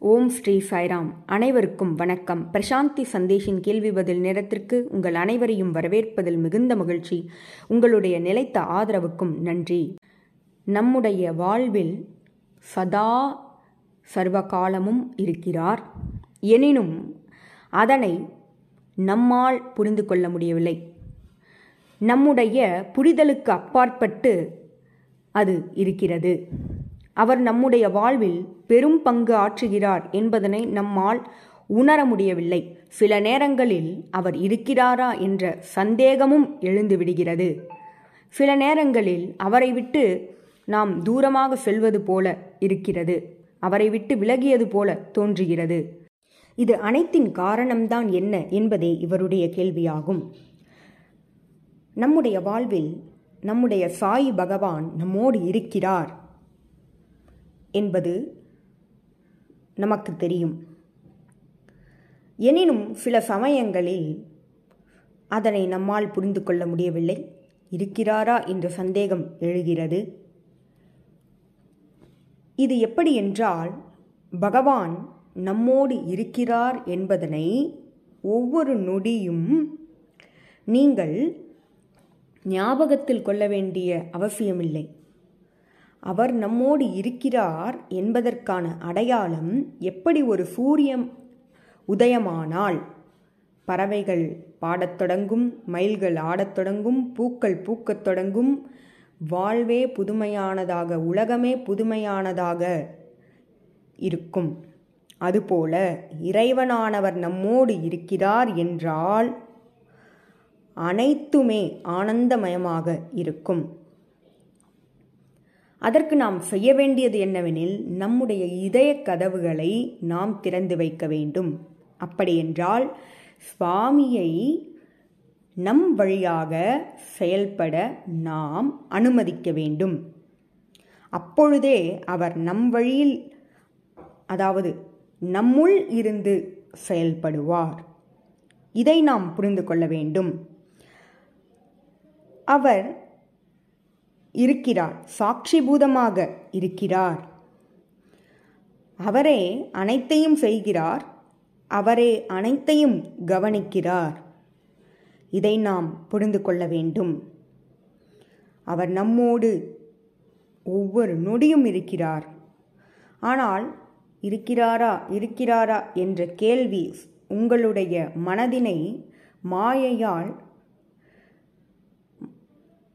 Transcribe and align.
ஓம் 0.00 0.28
ஸ்ரீ 0.28 0.62
சாய்ராம். 0.70 1.12
அனைவருக்கும் 1.26 1.94
வணக்கம். 1.94 2.48
பிரசாந்தி 2.52 3.04
சந்தேஷின் 3.12 3.60
கேள்வி 3.60 3.92
பதில் 3.92 4.20
நேரத்திற்கு 4.20 4.86
உங்கள் 4.90 5.14
அனைவரையும் 5.14 5.74
வரவேற்பதில் 5.74 6.36
மிகுந்த 6.36 6.76
மகிழ்ச்சி. 6.76 7.30
உங்களுடைய 7.66 8.20
நிலைத்த 8.20 8.60
ஆதரவுக்கும் 8.60 9.38
நன்றி. 9.38 9.96
நம்முடைய 10.64 11.32
வாழ்வில் 11.32 12.08
சதா 12.58 13.10
சர்வகாலமும் 14.14 15.12
இருக்கிறார். 15.16 15.92
எனினும் 16.40 17.20
அதனை 17.68 18.28
நம்மால் 18.94 19.72
புரிந்து 19.72 20.04
கொள்ள 20.04 20.28
முடியவில்லை. 20.28 20.92
நம்முடைய 21.98 22.90
புரிதலுக்கு 22.94 23.50
அப்பாற்பட்டு 23.50 24.50
அது 25.30 25.64
இருக்கிறது. 25.74 26.48
அவர் 27.18 27.40
நம்முடைய 27.40 27.88
வாழ்வில் 27.88 28.40
பெரும் 28.66 29.02
பங்கு 29.02 29.34
ஆற்றுகிறார் 29.34 30.04
என்பதனை 30.10 30.66
நம்மால் 30.66 31.20
உணர 31.66 32.04
முடியவில்லை. 32.04 32.60
சில 32.88 33.20
நேரங்களில் 33.20 33.90
அவர் 34.10 34.36
இருக்கிறாரா 34.36 35.08
என்ற 35.18 35.56
சந்தேகமும் 35.60 36.46
எழுந்துவிடுகிறது 36.60 37.48
சில 38.28 38.50
நேரங்களில் 38.56 39.34
அவரை 39.36 39.72
விட்டு 39.72 40.04
நாம் 40.64 41.02
தூரமாக 41.04 41.52
செல்வது 41.56 42.00
போல 42.00 42.36
இருக்கிறது. 42.58 43.16
அவரை 43.58 43.90
விட்டு 43.90 44.14
விலகியது 44.14 44.66
போல 44.70 44.94
தோன்றுகிறது. 44.94 45.78
இது 46.58 46.74
அனைத்தின் 46.76 47.28
காரணம்தான் 47.32 48.08
என்ன 48.10 48.34
என்பதே 48.46 48.92
இவருடைய 48.98 49.44
கேள்வியாகும். 49.56 50.22
நம்முடைய 51.96 52.40
வாழ்வில் 52.40 52.90
நம்முடைய 53.40 53.84
சாய் 53.88 54.32
பகவான் 54.32 54.86
நம்மோடு 54.96 55.38
இருக்கிறார். 55.42 56.10
என்பது 57.70 58.42
நமக்கு 59.74 60.16
தெரியும். 60.16 60.66
எனினும் 62.36 62.94
சில 62.94 63.20
சமயங்களில் 63.20 64.26
அதனை 65.28 65.66
நம்மால் 65.66 66.10
புரிந்து 66.10 66.42
கொள்ள 66.42 66.66
முடியவில்லை. 66.66 67.36
இருக்கிறாரா 67.70 68.46
என்ற 68.46 68.68
சந்தேகம் 68.68 69.36
எழுகிறது. 69.40 70.26
இது 72.56 72.78
எப்படி 72.78 73.14
என்றால் 73.14 73.84
பகவான் 74.40 75.16
நம்மோடு 75.34 76.04
இருக்கிறார் 76.04 76.84
என்பதனை 76.84 77.78
ஒவ்வொரு 78.22 78.80
நொடியும் 78.80 79.64
நீங்கள் 80.64 81.46
ஞாபகத்தில் 82.44 83.22
கொள்ள 83.22 83.46
வேண்டிய 83.46 84.08
அவசியமில்லை. 84.10 84.97
அவர் 86.00 86.32
நம்மோடு 86.32 86.90
இருக்கிறார் 86.90 87.78
என்பதற்கான 87.88 88.76
அடையாளம் 88.78 89.72
எப்படி 89.78 90.22
ஒரு 90.22 90.46
சூரியம் 90.56 91.10
உதயமானால்? 91.88 92.82
பறவைகள் 93.64 94.46
பாடத் 94.58 94.98
தொடங்கும் 94.98 95.62
மயில்கள் 95.66 96.16
ஆடத் 96.16 96.54
தொடங்கும் 96.54 97.12
பூக்கள் 97.12 97.62
பூக்கத் 97.62 98.02
தொடங்கும். 98.02 98.70
வாழ்வே 99.28 99.86
புதுமையானதாக 99.86 100.98
உலகமே 100.98 101.56
புதுமையானதாக 101.56 102.86
இருக்கும். 103.96 104.64
அதுபோல 105.18 105.98
இறைவனானவர் 106.22 107.12
நம்மோடு 107.12 107.80
இருக்கிறார் 107.80 108.54
என்றால் 108.54 109.36
அனைத்துமே 110.74 111.80
ஆனந்தமயமாக 111.84 112.98
இருக்கும். 113.12 113.78
அதற்கு 115.78 116.16
நாம் 116.16 116.40
செய்ய 116.40 116.74
வேண்டியது 116.74 117.18
என்னவெனில் 117.24 117.84
நம்முடைய 117.84 118.44
இதய 118.44 119.02
கதவுகளை 119.02 119.98
நாம் 120.00 120.40
திறந்து 120.40 120.76
வைக்க 120.76 121.06
வேண்டும். 121.06 121.66
அப்படியென்றால் 121.96 122.96
சுவாமியை 123.38 124.58
நம் 125.54 125.94
வழியாக 125.94 126.84
செயல்பட 126.96 128.02
நாம் 128.06 128.86
அனுமதிக்க 128.88 129.52
வேண்டும். 129.52 130.12
அப்பொழுதே 131.10 132.00
அவர் 132.04 132.36
நம் 132.36 132.68
வழியில் 132.68 133.32
அதாவது 134.26 134.86
நம்முள் 135.20 135.92
இருந்து 135.92 136.64
செயல்படுவார். 136.88 137.78
இதை 138.72 139.02
நாம் 139.02 139.34
புரிந்து 139.34 139.64
கொள்ள 139.64 139.86
வேண்டும். 139.86 140.48
அவர் 142.44 143.07
இருக்கிறார். 144.38 144.96
சாட்சிபூதமாக 145.18 146.28
இருக்கிறார். 146.50 147.20
அவரே 148.96 149.68
அனைத்தையும் 149.72 150.36
செய்கிறார். 150.36 151.04
அவரே 151.68 152.26
அனைத்தையும் 152.26 152.96
கவனிக்கிறார். 153.26 154.16
இதை 155.30 155.58
நாம் 155.58 156.06
புரிந்து 156.08 156.42
கொள்ள 156.42 156.66
வேண்டும். 156.66 157.12
அவர் 158.64 158.88
நம்மோடு 158.88 159.50
ஒவ்வொரு 160.64 161.20
நொடியும் 161.20 161.64
இருக்கிறார். 161.64 162.26
ஆனால் 163.20 163.74
இருக்கிறாரா 164.22 164.92
இருக்கிறாரா 165.10 165.78
என்ற 165.94 166.26
கேள்வி 166.26 166.84
உங்களுடைய 167.28 168.10
மனதினை 168.26 168.78
மாயையால் 169.50 170.30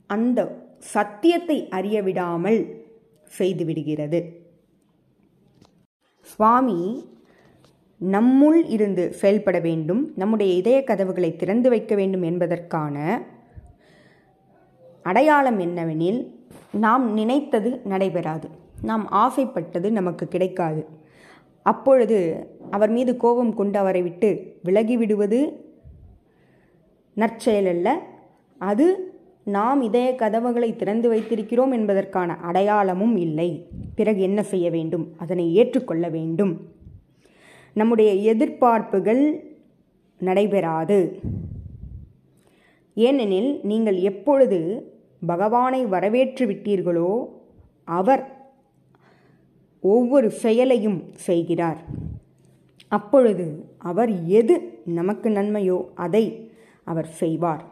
அந்த 0.07 0.62
சத்தியத்தை 0.91 1.69
அறிய 1.69 2.01
விடாமல் 2.03 2.85
செய்துவிடுகிறது 3.39 4.19
சுவாமி 6.21 6.79
நம்முள் 8.01 8.59
இருந்து 8.65 9.13
செயல்பட 9.13 9.59
வேண்டும் 9.59 10.13
நம்முடைய 10.15 10.53
இதய 10.53 10.83
கதவுகளை 10.83 11.35
திறந்து 11.35 11.69
வைக்க 11.69 11.95
வேண்டும் 11.95 12.21
என்பதற்கான 12.21 13.21
அடையாளம் 15.03 15.59
என்னவெனில் 15.59 16.19
நாம் 16.71 17.13
நினைத்தது 17.13 17.81
நடைபெறாது. 17.83 18.47
நாம் 18.81 19.09
ஆசைப்பட்டது 19.09 19.91
நமக்கு 19.91 20.27
கிடைக்காது. 20.27 20.81
அப்பொழுது 21.65 22.19
அவர் 22.71 22.89
மீது 22.89 23.17
கோபம் 23.17 23.53
கொண்டு 23.55 23.79
அவரை 23.79 24.01
விட்டு 24.01 24.29
விலகிவிடுவது 24.65 25.39
நற்செயல் 27.13 27.65
அல்ல. 27.65 27.87
அது 28.61 29.12
நாம் 29.43 29.81
இதய 29.81 30.15
கதவுகளை 30.15 30.75
திறந்து 30.75 31.13
வைத்திருக்கிறோம் 31.13 31.71
என்பதற்கான 31.71 32.35
அடையாளமும் 32.35 33.17
இல்லை. 33.17 33.67
பிறகு 33.95 34.21
என்ன 34.21 34.43
செய்ய 34.43 34.69
வேண்டும்? 34.69 35.13
அதனை 35.17 35.55
ஏற்றுக்கொள்ள 35.55 36.09
வேண்டும். 36.09 36.67
நம்முடைய 37.73 38.35
எதிர்பார்ப்புகள் 38.35 39.39
நடைபெறாது. 40.19 41.19
ஏனெனில் 42.93 43.59
நீங்கள் 43.63 43.95
எப்பொழுது 43.95 44.91
பகவானை 45.25 45.85
வரவேற்று 45.85 46.45
விட்டீர்களோ 46.45 47.25
அவர் 47.83 48.51
ஒவ்வொரு 49.81 50.31
செயலையும் 50.31 51.03
செய்கிறார். 51.13 51.77
அப்பொழுது 52.87 53.65
அவர் 53.77 54.25
எது 54.25 54.81
நமக்கு 54.85 55.29
நன்மையோ 55.29 55.85
அதை 55.95 56.51
அவர் 56.83 57.05
செய்வார். 57.05 57.71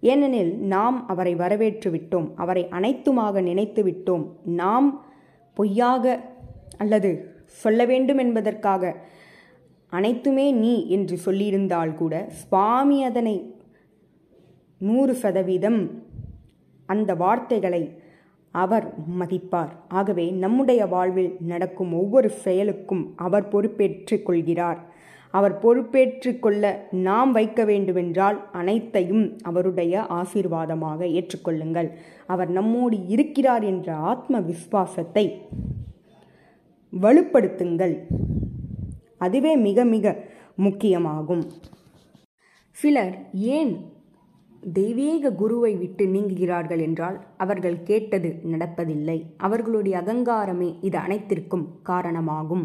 ஏனெனில் 0.00 0.52
நாம் 0.64 1.06
அவரை 1.06 1.34
வரவேற்று 1.34 1.90
விட்டோம் 1.90 2.28
அவரை 2.34 2.66
அனைத்துமாக 2.70 3.40
நினைத்து 3.40 3.82
விட்டோம் 3.84 4.24
நாம் 4.44 4.88
பொய்யாக 5.56 6.20
அல்லது 6.78 7.10
சொல்ல 7.44 7.84
வேண்டும் 7.84 8.18
என்பதற்காக 8.18 8.92
அனைத்துமே 9.92 10.52
நீ 10.52 10.74
என்று 10.88 11.16
சொல்லியிருந்தால் 11.24 11.94
கூட 11.94 12.14
சுவாமி 12.28 12.98
அதனை 13.04 13.36
நூறு 14.80 15.14
சதவீதம் 15.14 15.80
அந்த 16.86 17.14
வார்த்தைகளை 17.14 17.82
அவர் 18.54 18.86
மதிப்பார். 19.18 19.72
ஆகவே 19.88 20.30
நம்முடைய 20.30 20.86
வாழ்வில் 20.86 21.36
நடக்கும் 21.40 21.92
ஒவ்வொரு 21.92 22.30
செயலுக்கும் 22.44 23.12
அவர் 23.16 23.48
பொறுப்பேற்றுக் 23.48 24.24
கொள்கிறார். 24.26 24.80
அவர் 25.30 25.58
பொறுப்பேற்று 25.58 26.38
கொள்ள 26.38 26.88
நாம் 26.90 27.32
வைக்க 27.32 27.64
வேண்டுமென்றால் 27.64 28.38
அனைத்தையும் 28.52 29.38
அவருடைய 29.42 30.02
ஆசீர்வாதமாக 30.10 31.06
ஏற்றுக்கொள்ளுங்கள். 31.18 31.88
அவர் 32.26 32.50
நம்மோடு 32.50 33.06
இருக்கிறார் 33.06 33.62
என்ற 33.62 33.94
ஆத்ம 33.94 34.40
விஸ்வாசத்தை 34.40 35.24
வலுப்படுத்துங்கள். 36.92 37.94
அதுவே 39.18 39.56
மிக 39.56 39.84
மிக 39.84 40.16
முக்கியமாகும். 40.56 41.44
சிலர் 42.76 43.14
ஏன் 43.32 43.72
தெய்வீக 44.62 45.32
குருவை 45.32 45.76
விட்டு 45.76 46.04
நீங்குகிறார்கள் 46.06 46.80
என்றால் 46.80 47.16
அவர்கள் 47.36 47.82
கேட்டது 47.82 48.30
நடப்பதில்லை. 48.44 49.18
அவர்களுடைய 49.36 49.94
அகங்காரமே 49.98 50.70
இது 50.80 50.98
அனைத்திற்கும் 50.98 51.66
காரணமாகும். 51.82 52.64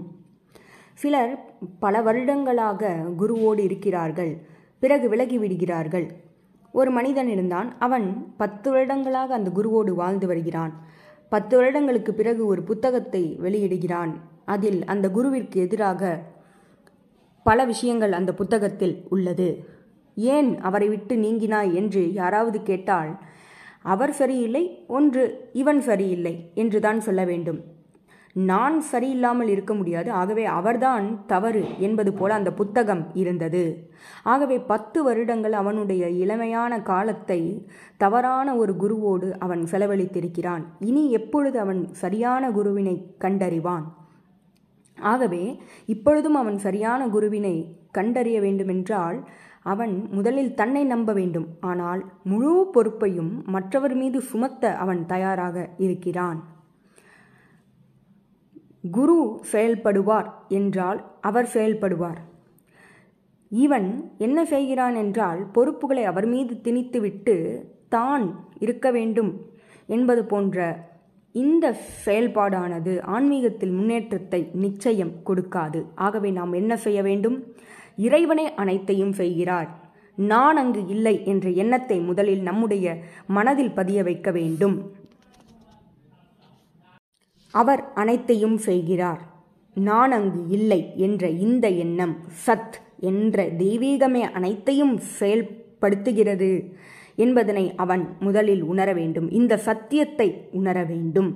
சிலர் 0.96 1.54
பல 1.80 2.02
வருடங்களாக 2.02 3.06
குருவோடு 3.20 3.60
இருக்கிறார்கள். 3.60 4.46
பிறகு 4.80 5.10
விலகி 5.10 5.38
விடுகிறார்கள். 5.38 6.12
ஒரு 6.72 6.92
மனிதன் 6.92 7.28
இருந்தான். 7.28 7.78
அவன் 7.80 8.34
பத்து 8.38 8.72
வருடங்களாக 8.72 9.34
அந்த 9.34 9.52
குருவோடு 9.56 9.92
வாழ்ந்து 9.92 10.28
வருகிறான். 10.28 10.74
பத்து 11.30 11.58
வருடங்களுக்கு 11.58 12.14
பிறகு 12.14 12.46
ஒரு 12.46 12.64
புத்தகத்தை 12.64 13.38
வெளியிடுகிறான். 13.42 14.14
அதில் 14.46 14.86
அந்த 14.86 15.10
குருவிற்கு 15.10 15.56
எதிராக 15.56 16.22
பல 17.44 17.66
விஷயங்கள் 17.66 18.12
அந்த 18.12 18.34
புத்தகத்தில் 18.34 19.04
உள்ளது. 19.10 19.66
ஏன் 20.16 20.60
அவரை 20.60 20.88
விட்டு 20.88 21.16
நீங்கினாய் 21.16 21.74
என்று 21.74 22.14
யாராவது 22.14 22.62
கேட்டால் 22.62 23.20
அவர் 23.82 24.12
சரியில்லை 24.12 24.86
ஒன்று 24.88 25.24
இவன் 25.54 25.82
சரியில்லை 25.82 26.52
என்றுதான் 26.56 27.00
சொல்ல 27.00 27.24
வேண்டும். 27.26 27.60
நான் 28.36 28.84
சரியில்லாமல் 28.92 29.48
இருக்க 29.48 29.74
முடியாது. 29.74 30.12
ஆகவே 30.12 30.46
அவர்தான் 30.46 31.26
தவறு 31.26 31.80
என்பது 31.80 32.14
போல 32.14 32.34
அந்த 32.34 32.54
புத்தகம் 32.54 33.10
இருந்தது. 33.14 33.90
ஆகவே 34.24 34.60
பத்து 34.60 35.04
வருடங்கள் 35.04 35.52
அவனுடைய 35.52 36.08
இளமையான 36.08 36.82
காலத்தை 36.82 37.68
தவறான 37.98 38.56
ஒரு 38.56 38.74
குருவோடு 38.74 39.38
அவன் 39.40 39.64
செலவழித்திருக்கிறான். 39.64 40.64
இனி 40.80 41.12
எப்பொழுது 41.12 41.60
அவன் 41.60 41.94
சரியான 41.94 42.52
குருவினை 42.52 43.16
கண்டறிவான்? 43.20 43.84
ஆகவே 44.98 45.62
இப்பொழுதும் 45.86 46.36
அவன் 46.36 46.58
சரியான 46.58 47.08
குருவினை 47.08 47.78
கண்டறிய 47.92 48.42
வேண்டுமென்றால் 48.42 49.28
அவன் 49.64 50.08
முதலில் 50.12 50.54
தன்னை 50.54 50.84
நம்ப 50.84 51.14
வேண்டும். 51.14 51.48
ஆனால் 51.60 52.12
முழு 52.24 52.70
பொறுப்பையும் 52.72 53.44
மற்றவர் 53.46 53.96
மீது 53.96 54.22
சுமத்த 54.22 54.76
அவன் 54.76 55.06
தயாராக 55.06 55.70
இருக்கிறான். 55.78 56.54
குரு 58.92 59.40
செயல்படுவார் 59.52 60.30
என்றால் 60.50 61.04
அவர் 61.22 61.50
செயல்படுவார். 61.54 62.20
இவன் 63.52 64.12
என்ன 64.18 64.46
செய்கிறான் 64.46 64.96
என்றால் 64.96 65.52
பொறுப்புகளை 65.52 66.04
அவர் 66.04 66.26
மீது 66.26 66.60
திணித்துவிட்டு 66.64 67.64
தான் 67.90 68.48
இருக்க 68.60 68.92
வேண்டும் 68.92 69.32
என்பது 69.86 70.26
போன்ற 70.26 70.58
இந்த 71.32 71.76
செயல்பாடானது 72.06 73.02
ஆன்மீகத்தில் 73.02 73.72
முன்னேற்றத்தை 73.72 74.50
நிச்சயம் 74.54 75.14
கொடுக்காது. 75.26 75.86
ஆகவே 75.96 76.32
நாம் 76.32 76.54
என்ன 76.54 76.78
செய்ய 76.78 77.02
வேண்டும்? 77.02 77.38
இறைவனே 77.96 78.54
அனைத்தையும் 78.54 79.12
செய்கிறார். 79.12 79.70
நான் 80.18 80.58
அங்கு 80.58 80.88
இல்லை 80.88 81.26
என்ற 81.26 81.50
எண்ணத்தை 81.50 82.00
முதலில் 82.00 82.42
நம்முடைய 82.42 82.98
மனதில் 83.28 83.72
பதிய 83.72 84.04
வைக்க 84.04 84.32
வேண்டும். 84.32 84.96
அவர் 87.62 87.82
அனைத்தையும் 87.94 88.58
செய்கிறார். 88.68 89.22
நான் 89.74 90.12
அங்கு 90.12 90.42
இல்லை 90.48 90.82
என்ற 90.96 91.24
இந்த 91.46 91.66
எண்ணம் 91.84 92.16
சத் 92.46 92.78
என்ற 93.00 93.46
தெய்வீகமே 93.62 94.22
அனைத்தையும் 94.32 94.96
செயல்படுத்துகிறது 95.20 96.50
என்பதனை 97.16 97.66
அவன் 97.76 98.04
முதலில் 98.20 98.64
உணர 98.64 98.90
வேண்டும். 98.94 99.28
இந்த 99.32 99.54
சத்தியத்தை 99.68 100.28
உணர 100.52 100.78
வேண்டும். 100.84 101.32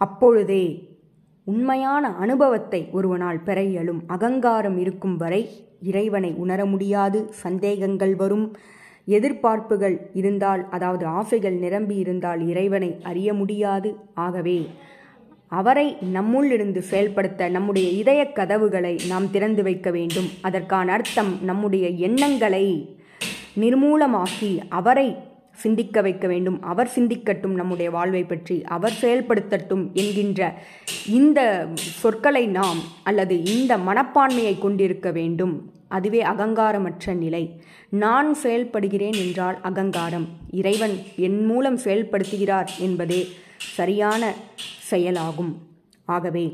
அப்பொழுதே 0.00 0.64
உண்மையான 1.46 2.04
அனுபவத்தை 2.24 2.80
ஒருவனால் 2.92 3.44
பெற 3.44 3.58
இயலும் 3.62 4.00
அகங்காரம் 4.06 4.78
இருக்கும் 4.78 5.16
வரை 5.16 5.42
இறைவனை 5.82 6.30
உணர 6.44 6.60
முடியாது. 6.72 7.20
சந்தேகங்கள் 7.44 8.14
வரும். 8.14 8.46
எதிர்பார்ப்புகள் 9.08 9.96
இருந்தால் 10.12 10.68
அதாவது 10.70 11.06
ஆசைகள் 11.06 11.54
நிரம்பி 11.54 11.96
இருந்தால் 11.96 12.48
இறைவனை 12.48 12.96
அறிய 13.02 13.34
முடியாது. 13.34 13.96
ஆகவே 14.14 14.66
அவரை 15.48 15.96
நம்முள் 16.14 16.50
இருந்து 16.50 16.82
செயல்படுத்த 16.82 17.48
நம்முடைய 17.48 17.88
இதய 17.88 18.24
கதவுகளை 18.32 19.00
நாம் 19.08 19.30
திறந்து 19.30 19.62
வைக்க 19.62 19.90
வேண்டும். 19.90 20.28
அதற்கான 20.40 20.92
அர்த்தம் 20.92 21.38
நம்முடைய 21.42 21.88
எண்ணங்களை 21.88 22.96
நிர்மூலமாக்கி 23.60 24.58
அவரை 24.68 25.16
சிந்திக்க 25.56 26.00
வைக்க 26.00 26.26
வேண்டும். 26.28 26.58
அவர் 26.62 26.90
சிந்திக்கட்டும் 26.96 27.54
நம்முடைய 27.60 27.90
வாழ்வை 27.90 28.22
பற்றி. 28.24 28.56
அவர் 28.64 28.98
செயல்படுத்தட்டும் 29.00 29.84
என்கின்ற 29.92 30.40
இந்த 31.10 31.68
சொற்களை 31.76 32.46
நாம் 32.46 32.80
அல்லது 33.02 33.36
இந்த 33.54 33.76
மனப்பான்மையை 33.88 34.54
கொண்டிருக்க 34.58 35.10
வேண்டும். 35.10 35.54
அதுவே 35.88 36.20
அகங்காரமற்ற 36.22 37.14
நிலை. 37.16 37.42
நான் 37.88 38.36
செயல்படுகிறேன் 38.42 39.18
என்றால் 39.26 39.58
அகங்காரம். 39.60 40.28
இறைவன் 40.50 40.96
என் 41.16 41.44
மூலம் 41.44 41.78
செயல்படுத்துகிறார் 41.78 42.68
என்பதே 42.78 43.20
சரியான 43.56 44.32
செயலாகும். 44.90 45.52
ஆகவே 46.04 46.46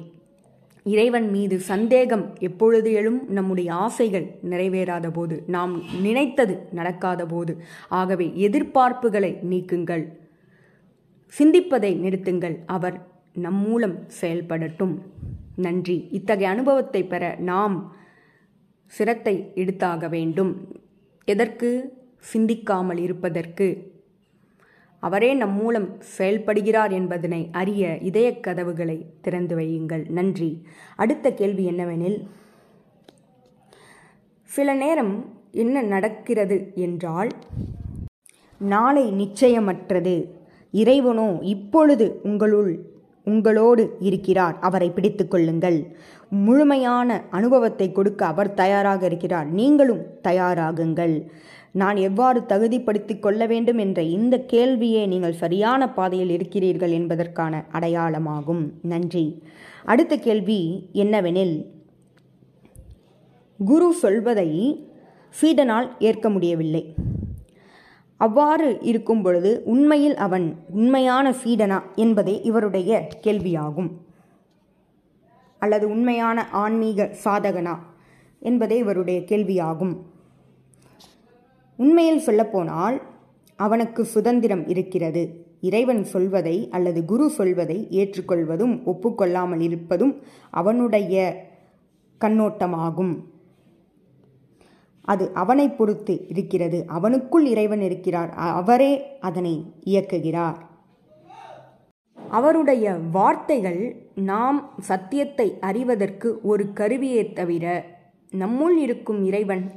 இறைவன் 0.84 1.31
மீது 1.31 1.61
சந்தேகம் 1.61 2.34
எப்பொழுது 2.38 2.93
எழும்? 2.93 3.29
நம்முடைய 3.29 3.75
ஆசைகள் 3.75 4.38
நிறைவேறாத 4.50 5.11
போது 5.12 5.44
நாம் 5.46 6.00
நினைத்தது 6.00 6.69
நடக்காத 6.70 7.26
போது. 7.26 7.62
ஆகவே 7.88 8.32
எதிர்பார்ப்புகளை 8.34 9.38
நீக்குங்கள். 9.50 10.12
சிந்திப்பதை 11.38 11.96
நிறுத்துங்கள். 11.96 12.58
அவர் 12.67 13.08
நம் 13.32 13.55
மூலம் 13.55 14.06
செயல்படட்டும். 14.20 14.99
நன்றி. 15.56 16.08
இத்தகைய 16.11 16.50
அனுபவத்தை 16.50 17.05
பெற 17.05 17.37
நாம் 17.38 17.96
சிரத்தை 18.87 19.52
எடுத்தாக 19.55 20.08
வேண்டும். 20.08 20.81
எதற்கு? 21.25 21.93
சிந்திக்காமல் 22.19 22.99
இருப்பதற்கு. 22.99 23.92
அவரே 25.07 25.31
நம் 25.35 25.57
மூலம் 25.61 25.89
செயல்படுகிறார் 26.19 26.93
என்பதனை 26.99 27.41
அறிய 27.61 27.97
இதய 28.11 28.29
கதவுகளை 28.47 28.99
திறந்து 29.25 29.55
வையுங்கள். 29.59 30.05
நன்றி. 30.19 30.51
அடுத்த 31.03 31.35
கேள்வி 31.41 31.65
என்னவெனில் 31.71 32.19
சில 34.51 34.75
நேரம் 34.85 35.15
என்ன 35.63 35.83
நடக்கிறது 35.95 36.59
என்றால் 36.87 37.31
நாளை 38.61 39.05
நிச்சயமற்றது. 39.21 40.17
இறைவனோ 40.75 41.29
இப்பொழுது 41.55 42.07
உங்களுள் 42.23 42.73
உங்களோடு 43.25 43.83
இருக்கிறார். 44.09 44.57
அவரை 44.69 44.89
பிடித்து 44.91 45.25
கொள்ளுங்கள். 45.29 45.79
முழுமையான 46.47 47.09
அனுபவத்தை 47.31 47.87
கொடுக்க 47.93 48.23
அவர் 48.27 48.55
தயாராக 48.55 49.01
இருக்கிறார். 49.07 49.49
நீங்களும் 49.59 50.03
தயாராகுங்கள். 50.29 51.15
நான் 51.73 51.97
எவ்வாறு 51.97 52.41
தகுதிப்படுத்திக் 52.41 53.23
கொள்ள 53.23 53.47
வேண்டும் 53.47 53.79
என்ற 53.79 54.03
இந்த 54.03 54.45
கேள்வியே 54.53 55.07
நீங்கள் 55.07 55.33
சரியான 55.33 55.93
பாதையில் 55.93 56.31
இருக்கிறீர்கள் 56.31 56.91
என்பதற்கான 56.91 57.65
அடையாளமாகும். 57.73 58.71
நன்றி. 58.83 59.43
அடுத்த 59.85 60.17
கேள்வி 60.17 60.89
என்னவெனில் 60.93 61.67
குரு 63.65 63.93
சொல்வதை 63.93 64.51
சீடனால் 65.43 65.89
ஏற்க 65.99 66.31
முடியவில்லை. 66.31 66.95
அவ்வாறு 68.17 68.79
இருக்கும் 68.81 69.23
பொழுது 69.23 69.63
உண்மையில் 69.65 70.17
அவன் 70.17 70.57
உண்மையான 70.71 71.35
சீடனா 71.45 71.83
என்பதே 71.95 72.41
இவருடைய 72.43 73.09
கேள்வியாகும். 73.23 73.91
அல்லது 75.59 75.89
உண்மையான 75.89 76.49
ஆன்மீக 76.51 77.15
சாதகனா 77.25 77.79
என்பதே 78.41 78.79
இவருடைய 78.79 79.20
கேள்வியாகும். 79.20 79.96
உண்மையில் 81.76 82.19
சொல்லப்போனால் 82.19 83.02
அவனுக்கு 83.56 84.05
சுதந்திரம் 84.05 84.69
இருக்கிறது. 84.69 85.46
இறைவன் 85.60 86.05
சொல்வதை 86.05 86.69
அல்லது 86.70 87.05
குரு 87.05 87.31
சொல்வதை 87.31 87.88
ஏற்றுக்கொள்வதும் 87.91 88.74
ஒப்புக்கொள்ளாமல் 88.86 89.60
இருப்பதும் 89.60 90.22
அவனுடைய 90.50 91.14
கண்ணோட்டமாகும். 92.20 93.14
அது 95.05 95.31
அவனை 95.34 95.69
பொறுத்து 95.69 96.29
இருக்கிறது. 96.29 96.84
அவனுக்குள் 96.88 97.44
இறைவன் 97.44 97.81
இருக்கிறார். 97.81 98.31
அவரே 98.31 99.19
அதனை 99.20 99.72
இயக்குகிறார். 99.84 100.56
அவருடைய 102.29 102.94
வார்த்தைகள் 103.12 103.96
நாம் 104.14 104.74
சத்தியத்தை 104.79 105.58
அறிவதற்கு 105.60 106.41
ஒரு 106.43 106.72
கருவியே 106.72 107.32
தவிர 107.32 107.84
நம்முள் 108.32 108.76
இருக்கும் 108.76 109.24
இறைவன் 109.24 109.72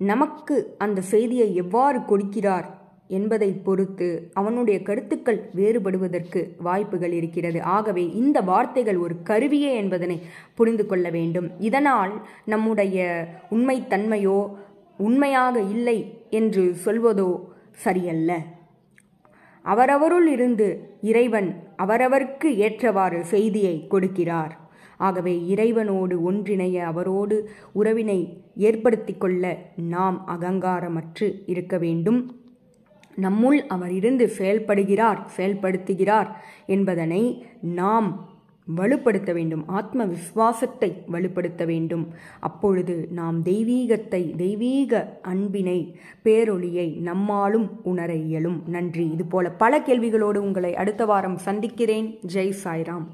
நமக்கு 0.00 0.76
அந்த 0.78 1.00
செய்தியை 1.00 1.54
எவ்வாறு 1.54 1.98
கொடுக்கிறார் 1.98 2.66
என்பதை 3.06 3.48
பொறுத்து 3.52 4.30
அவனுடைய 4.32 4.82
கருத்துக்கள் 4.82 5.50
வேறுபடுவதற்கு 5.56 6.40
வாய்ப்புகள் 6.58 7.12
இருக்கிறது. 7.12 7.62
ஆகவே 7.62 8.04
இந்த 8.12 8.40
வார்த்தைகள் 8.40 8.96
ஒரு 8.96 9.22
கருவியே 9.22 9.74
என்பதனை 9.74 10.22
புரிந்து 10.54 10.86
கொள்ள 10.86 11.10
வேண்டும். 11.10 11.50
இதனால் 11.58 12.12
நம்முடைய 12.44 13.26
உண்மைத்தன்மையோ 13.50 14.38
உண்மையாக 14.96 15.60
இல்லை 15.60 15.98
என்று 16.30 16.64
சொல்வதோ 16.84 17.30
சரியல்ல. 17.72 18.38
அவரவருள் 19.64 20.26
இருந்து 20.26 20.98
இறைவன் 21.00 21.50
அவரவருக்கு 21.76 22.48
ஏற்றவாறு 22.56 23.24
செய்தியை 23.24 23.86
கொடுக்கிறார். 23.90 24.52
ஆகவே 25.00 25.34
இறைவனோடு 25.48 26.16
ஒன்றிணைய 26.30 26.78
அவரோடு 26.92 27.36
உறவினை 27.72 28.18
ஏற்படுத்தி 28.56 29.14
கொள்ள 29.14 29.58
நாம் 29.76 30.16
அகங்காரமற்று 30.26 31.28
இருக்க 31.46 31.78
வேண்டும். 31.78 32.20
நம்முள் 33.20 33.60
அவர் 33.68 33.92
இருந்து 33.92 34.26
செயல்படுகிறார் 34.38 35.20
செயல்படுத்துகிறார் 35.36 36.28
என்பதனை 36.66 37.22
நாம் 37.60 38.08
வலுப்படுத்த 38.76 39.32
வேண்டும். 39.32 39.68
ஆத்ம 39.68 40.06
விஸ்வாசத்தை 40.06 40.90
வலுப்படுத்த 41.12 41.64
வேண்டும். 41.66 42.04
அப்பொழுது 42.40 42.94
நாம் 43.10 43.38
தெய்வீகத்தை 43.44 44.22
தெய்வீக 44.36 45.18
அன்பினை 45.22 45.78
பேரொளியை 46.24 46.86
நம்மாலும் 47.08 47.68
உணர 47.82 48.14
இயலும். 48.14 48.62
நன்றி. 48.66 49.10
இதுபோல 49.10 49.50
பல 49.50 49.80
கேள்விகளோடு 49.80 50.38
உங்களை 50.46 50.72
அடுத்த 50.74 51.04
வாரம் 51.04 51.36
சந்திக்கிறேன். 51.36 52.08
ஜெய் 52.34 52.54
சாய்ராம். 52.64 53.08